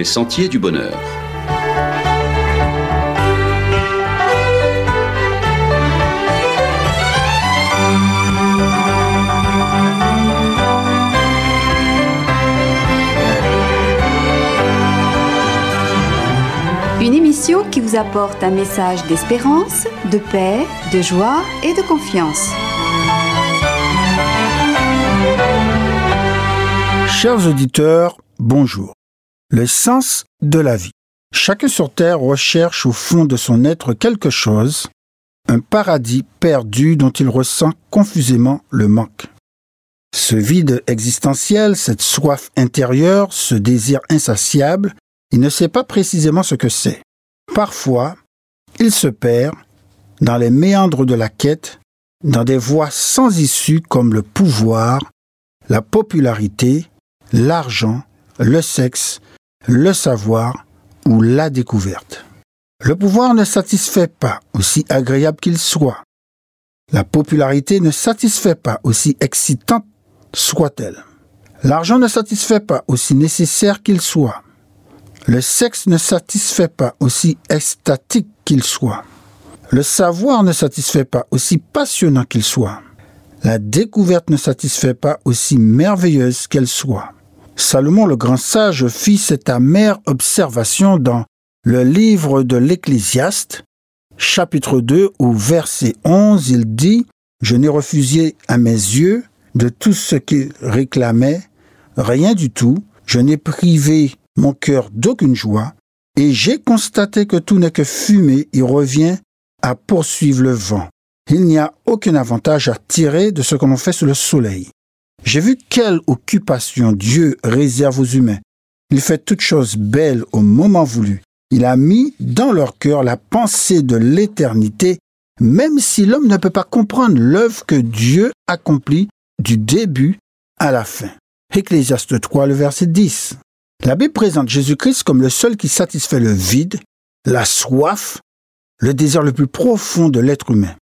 [0.00, 0.98] les sentiers du bonheur.
[17.02, 20.60] Une émission qui vous apporte un message d'espérance, de paix,
[20.94, 22.48] de joie et de confiance.
[27.06, 28.99] Chers auditeurs, bonjour.
[29.52, 30.92] Le sens de la vie.
[31.34, 34.88] Chacun sur Terre recherche au fond de son être quelque chose,
[35.48, 39.26] un paradis perdu dont il ressent confusément le manque.
[40.14, 44.94] Ce vide existentiel, cette soif intérieure, ce désir insatiable,
[45.32, 47.02] il ne sait pas précisément ce que c'est.
[47.52, 48.16] Parfois,
[48.78, 49.56] il se perd
[50.20, 51.80] dans les méandres de la quête,
[52.22, 55.00] dans des voies sans issue comme le pouvoir,
[55.68, 56.86] la popularité,
[57.32, 58.02] l'argent,
[58.38, 59.20] le sexe,
[59.66, 60.66] le savoir
[61.06, 62.24] ou la découverte.
[62.82, 66.02] Le pouvoir ne satisfait pas, aussi agréable qu'il soit.
[66.92, 69.84] La popularité ne satisfait pas, aussi excitante
[70.34, 71.04] soit-elle.
[71.62, 74.42] L'argent ne satisfait pas, aussi nécessaire qu'il soit.
[75.26, 79.04] Le sexe ne satisfait pas, aussi extatique qu'il soit.
[79.70, 82.80] Le savoir ne satisfait pas, aussi passionnant qu'il soit.
[83.44, 87.12] La découverte ne satisfait pas, aussi merveilleuse qu'elle soit.
[87.60, 91.26] Salomon le grand sage fit cette amère observation dans
[91.62, 93.64] le livre de l'Ecclésiaste,
[94.16, 97.06] chapitre 2, au verset 11, il dit
[97.42, 101.42] Je n'ai refusé à mes yeux de tout ce qu'ils réclamaient,
[101.98, 105.74] rien du tout, je n'ai privé mon cœur d'aucune joie,
[106.16, 109.18] et j'ai constaté que tout n'est que fumée et revient
[109.60, 110.88] à poursuivre le vent.
[111.30, 114.70] Il n'y a aucun avantage à tirer de ce que l'on fait sous le soleil.
[115.24, 118.38] J'ai vu quelle occupation Dieu réserve aux humains.
[118.90, 121.22] Il fait toutes choses belles au moment voulu.
[121.50, 124.98] Il a mis dans leur cœur la pensée de l'éternité,
[125.40, 129.08] même si l'homme ne peut pas comprendre l'œuvre que Dieu accomplit
[129.42, 130.18] du début
[130.58, 131.10] à la fin.
[131.54, 133.36] Ecclésiaste 3, le verset 10.
[133.84, 136.78] La Bible présente Jésus-Christ comme le seul qui satisfait le vide,
[137.24, 138.18] la soif,
[138.78, 140.74] le désir le plus profond de l'être humain.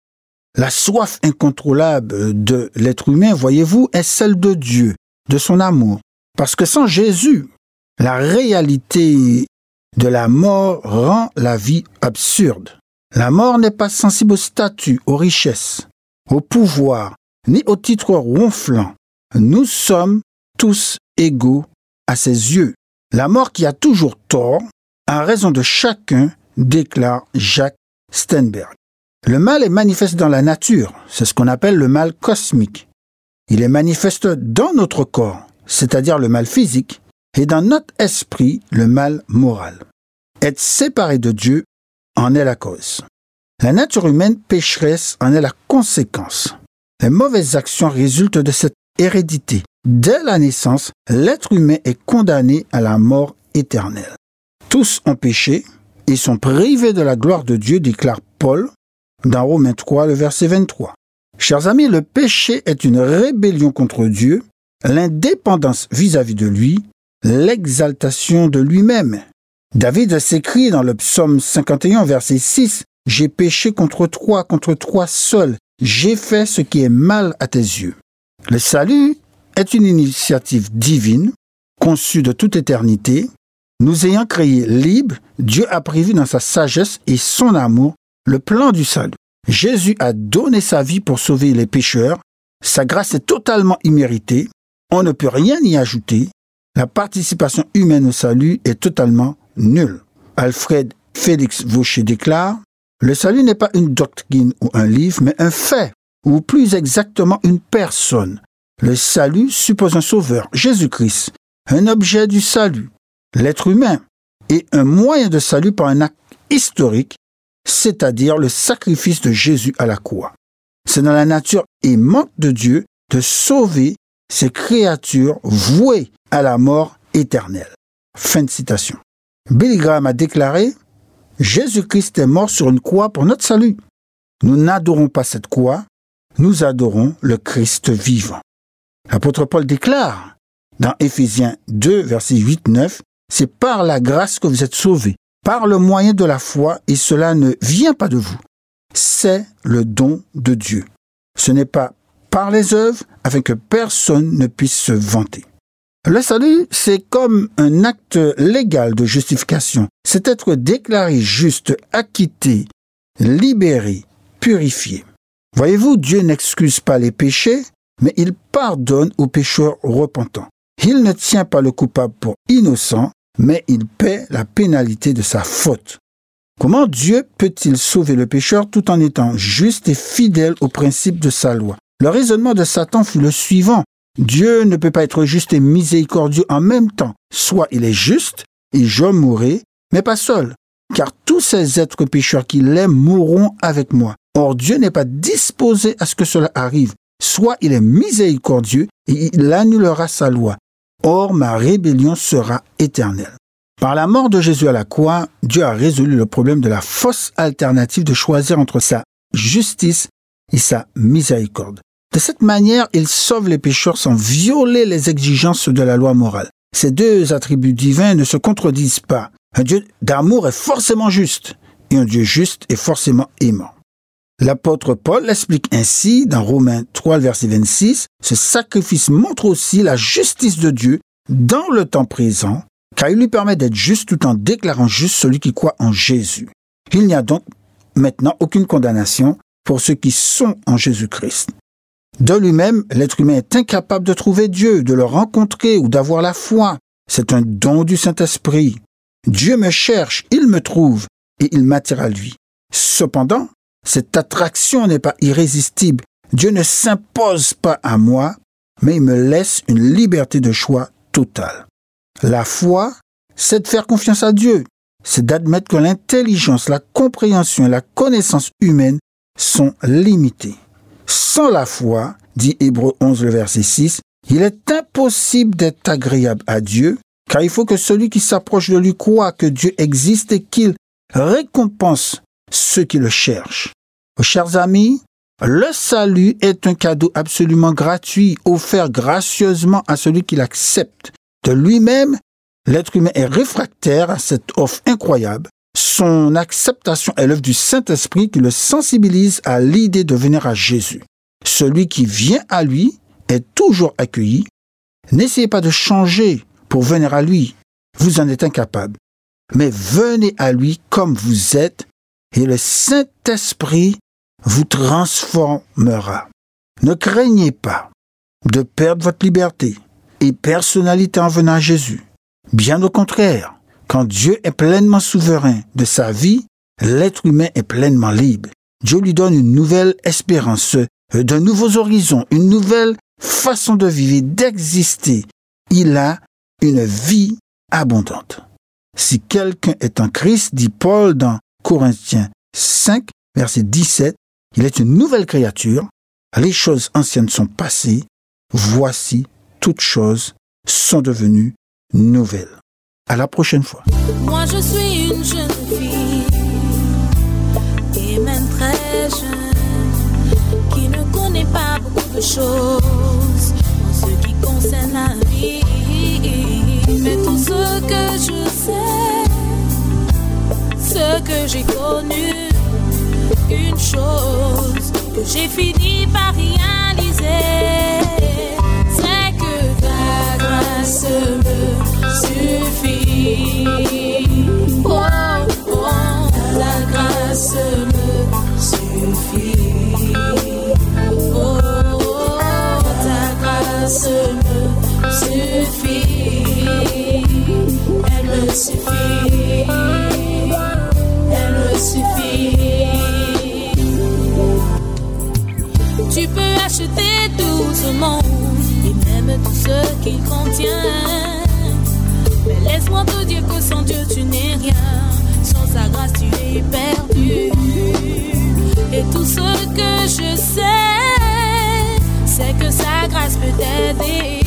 [0.57, 4.95] La soif incontrôlable de l'être humain, voyez-vous, est celle de Dieu,
[5.29, 5.99] de son amour.
[6.35, 7.47] Parce que sans Jésus,
[7.99, 9.45] la réalité
[9.97, 12.79] de la mort rend la vie absurde.
[13.15, 15.87] La mort n'est pas sensible au statut, aux richesses,
[16.29, 17.15] au pouvoir,
[17.47, 18.95] ni au titre ronflant.
[19.35, 20.21] Nous sommes
[20.57, 21.65] tous égaux
[22.07, 22.73] à ses yeux.
[23.13, 24.61] La mort qui a toujours tort,
[25.05, 27.77] à raison de chacun, déclare Jacques
[28.11, 28.76] Steinberg.
[29.25, 32.87] Le mal est manifeste dans la nature, c'est ce qu'on appelle le mal cosmique.
[33.49, 37.01] Il est manifeste dans notre corps, c'est-à-dire le mal physique,
[37.37, 39.79] et dans notre esprit, le mal moral.
[40.41, 41.63] Être séparé de Dieu
[42.15, 43.01] en est la cause.
[43.63, 46.55] La nature humaine pécheresse en est la conséquence.
[47.01, 49.63] Les mauvaises actions résultent de cette hérédité.
[49.87, 54.15] Dès la naissance, l'être humain est condamné à la mort éternelle.
[54.69, 55.65] Tous ont péché
[56.07, 58.69] et sont privés de la gloire de Dieu, déclare Paul
[59.29, 60.93] dans Romains 3, le verset 23.
[61.37, 64.43] Chers amis, le péché est une rébellion contre Dieu,
[64.83, 66.79] l'indépendance vis-à-vis de lui,
[67.23, 69.21] l'exaltation de lui-même.
[69.75, 75.57] David s'écrit dans le psaume 51, verset 6, J'ai péché contre toi, contre toi seul,
[75.81, 77.95] j'ai fait ce qui est mal à tes yeux.
[78.49, 79.17] Le salut
[79.55, 81.33] est une initiative divine,
[81.79, 83.29] conçue de toute éternité.
[83.79, 87.93] Nous ayant créés libres, Dieu a prévu dans sa sagesse et son amour
[88.27, 89.13] le plan du salut.
[89.47, 92.19] Jésus a donné sa vie pour sauver les pécheurs.
[92.63, 94.49] Sa grâce est totalement imméritée.
[94.91, 96.29] On ne peut rien y ajouter.
[96.75, 100.01] La participation humaine au salut est totalement nulle.
[100.35, 102.59] Alfred Félix Vaucher déclare
[103.01, 105.93] Le salut n'est pas une doctrine ou un livre, mais un fait,
[106.25, 108.41] ou plus exactement une personne.
[108.81, 111.31] Le salut suppose un sauveur, Jésus-Christ,
[111.69, 112.89] un objet du salut,
[113.33, 114.01] l'être humain,
[114.49, 116.15] et un moyen de salut par un acte
[116.49, 117.15] historique
[117.67, 120.33] c'est-à-dire le sacrifice de Jésus à la croix.
[120.87, 123.95] C'est dans la nature aimante de Dieu de sauver
[124.31, 127.73] ces créatures vouées à la mort éternelle.
[128.17, 128.97] Fin de citation.
[129.49, 130.73] Billy Graham a déclaré
[131.39, 133.77] Jésus-Christ est mort sur une croix pour notre salut.
[134.43, 135.85] Nous n'adorons pas cette croix,
[136.37, 138.41] nous adorons le Christ vivant.
[139.11, 140.35] L'apôtre Paul déclare
[140.79, 142.99] dans Éphésiens 2, verset 8-9,
[143.31, 145.15] C'est par la grâce que vous êtes sauvés,
[145.47, 148.37] par le moyen de la foi et cela ne vient pas de vous.
[148.93, 150.83] C'est le don de Dieu.
[151.39, 151.93] Ce n'est pas
[152.29, 155.45] par les œuvres afin que personne ne puisse se vanter.
[156.05, 159.87] Le salut, c'est comme un acte légal de justification.
[160.05, 162.67] C'est être déclaré juste, acquitté,
[163.21, 164.03] libéré,
[164.41, 165.05] purifié.
[165.55, 167.63] Voyez-vous, Dieu n'excuse pas les péchés,
[168.01, 170.49] mais il pardonne aux pécheurs repentants.
[170.85, 175.43] Il ne tient pas le coupable pour innocent, mais il paie la pénalité de sa
[175.43, 175.99] faute.
[176.59, 181.29] Comment Dieu peut-il sauver le pécheur tout en étant juste et fidèle au principe de
[181.29, 181.77] sa loi?
[181.99, 183.83] Le raisonnement de Satan fut le suivant.
[184.17, 187.13] Dieu ne peut pas être juste et miséricordieux en même temps.
[187.31, 189.61] Soit il est juste, et je mourrai,
[189.93, 190.55] mais pas seul,
[190.95, 194.15] car tous ces êtres pécheurs qui l'aiment mourront avec moi.
[194.35, 196.93] Or Dieu n'est pas disposé à ce que cela arrive.
[197.21, 200.57] Soit il est miséricordieux et il annulera sa loi.
[201.03, 203.35] Or ma rébellion sera éternelle.
[203.79, 206.81] Par la mort de Jésus à la croix, Dieu a résolu le problème de la
[206.81, 209.03] fausse alternative de choisir entre sa
[209.33, 210.07] justice
[210.51, 211.79] et sa miséricorde.
[212.13, 216.49] De cette manière, il sauve les pécheurs sans violer les exigences de la loi morale.
[216.75, 219.31] Ces deux attributs divins ne se contredisent pas.
[219.55, 221.55] Un Dieu d'amour est forcément juste,
[221.91, 223.71] et un Dieu juste est forcément aimant.
[224.39, 230.59] L'apôtre Paul l'explique ainsi dans Romains 3, verset 26, ce sacrifice montre aussi la justice
[230.59, 232.63] de Dieu dans le temps présent,
[232.95, 236.49] car il lui permet d'être juste tout en déclarant juste celui qui croit en Jésus.
[236.93, 237.43] Il n'y a donc
[237.95, 241.49] maintenant aucune condamnation pour ceux qui sont en Jésus-Christ.
[242.19, 246.33] De lui-même, l'être humain est incapable de trouver Dieu, de le rencontrer ou d'avoir la
[246.33, 246.77] foi.
[247.09, 248.77] C'est un don du Saint-Esprit.
[249.25, 251.07] Dieu me cherche, il me trouve,
[251.41, 252.35] et il m'attire à lui.
[252.71, 253.49] Cependant,
[253.85, 256.03] cette attraction n'est pas irrésistible.
[256.33, 258.35] Dieu ne s'impose pas à moi,
[258.81, 261.67] mais il me laisse une liberté de choix totale.
[262.21, 262.93] La foi,
[263.35, 264.63] c'est de faire confiance à Dieu.
[265.03, 268.99] C'est d'admettre que l'intelligence, la compréhension et la connaissance humaine
[269.37, 270.55] sont limitées.
[271.05, 276.59] Sans la foi, dit Hébreu 11, le verset 6, il est impossible d'être agréable à
[276.59, 276.97] Dieu,
[277.29, 280.75] car il faut que celui qui s'approche de lui croit que Dieu existe et qu'il
[281.13, 282.21] récompense
[282.51, 283.73] ceux qui le cherchent.
[284.21, 285.01] chers amis,
[285.45, 291.11] le salut est un cadeau absolument gratuit, offert gracieusement à celui qui l'accepte.
[291.45, 292.17] De lui-même,
[292.65, 295.49] l'être humain est réfractaire à cette offre incroyable.
[295.77, 301.03] Son acceptation est l'œuvre du Saint-Esprit qui le sensibilise à l'idée de venir à Jésus.
[301.45, 302.97] Celui qui vient à lui
[303.29, 304.45] est toujours accueilli.
[305.11, 307.55] N'essayez pas de changer pour venir à lui.
[307.99, 308.97] Vous en êtes incapable.
[309.53, 311.87] Mais venez à lui comme vous êtes
[312.35, 313.97] et le Saint-Esprit
[314.43, 316.27] vous transformera.
[316.83, 317.89] Ne craignez pas
[318.45, 319.75] de perdre votre liberté
[320.19, 322.03] et personnalité en venant à Jésus.
[322.53, 323.55] Bien au contraire,
[323.87, 326.45] quand Dieu est pleinement souverain de sa vie,
[326.81, 328.49] l'être humain est pleinement libre.
[328.83, 330.77] Dieu lui donne une nouvelle espérance,
[331.13, 335.25] de nouveaux horizons, une nouvelle façon de vivre d'exister.
[335.71, 336.19] Il a
[336.61, 337.37] une vie
[337.71, 338.41] abondante.
[338.97, 344.15] Si quelqu'un est en Christ, dit Paul dans Corinthiens 5, verset 17,
[344.55, 345.89] il est une nouvelle créature.
[346.37, 348.05] Les choses anciennes sont passées.
[348.53, 349.25] Voici,
[349.59, 350.33] toutes choses
[350.65, 351.55] sont devenues
[351.93, 352.57] nouvelles.
[353.09, 353.83] À la prochaine fois.
[354.21, 356.23] Moi je suis une jeune fille,
[357.97, 359.91] et même très jeune,
[360.73, 363.53] qui ne connaît pas beaucoup de choses
[363.83, 365.59] en ce qui concerne la vie.
[367.03, 369.26] Mais tout ce que je sais,
[370.97, 372.29] ce que j'ai connu,
[373.49, 377.53] une chose que j'ai fini par réaliser,
[378.97, 380.03] c'est que ta
[380.43, 381.05] grâce
[382.23, 383.67] suffit.
[384.85, 384.99] Oh,
[385.67, 385.87] oh,
[386.61, 387.55] la grâce
[387.91, 388.09] me
[388.69, 389.93] suffit.
[391.35, 391.47] Oh,
[391.95, 392.39] oh,
[393.05, 394.09] ta grâce
[394.41, 394.57] me
[395.21, 396.36] suffit.
[407.93, 408.23] Monde
[408.85, 410.83] et même tout ce qu'il contient.
[412.45, 414.73] Mais laisse-moi te dire que sans Dieu tu n'es rien.
[415.43, 417.51] Sans sa grâce tu es perdu.
[418.93, 420.61] Et tout ce que je sais,
[422.25, 424.46] c'est que sa grâce peut t'aider.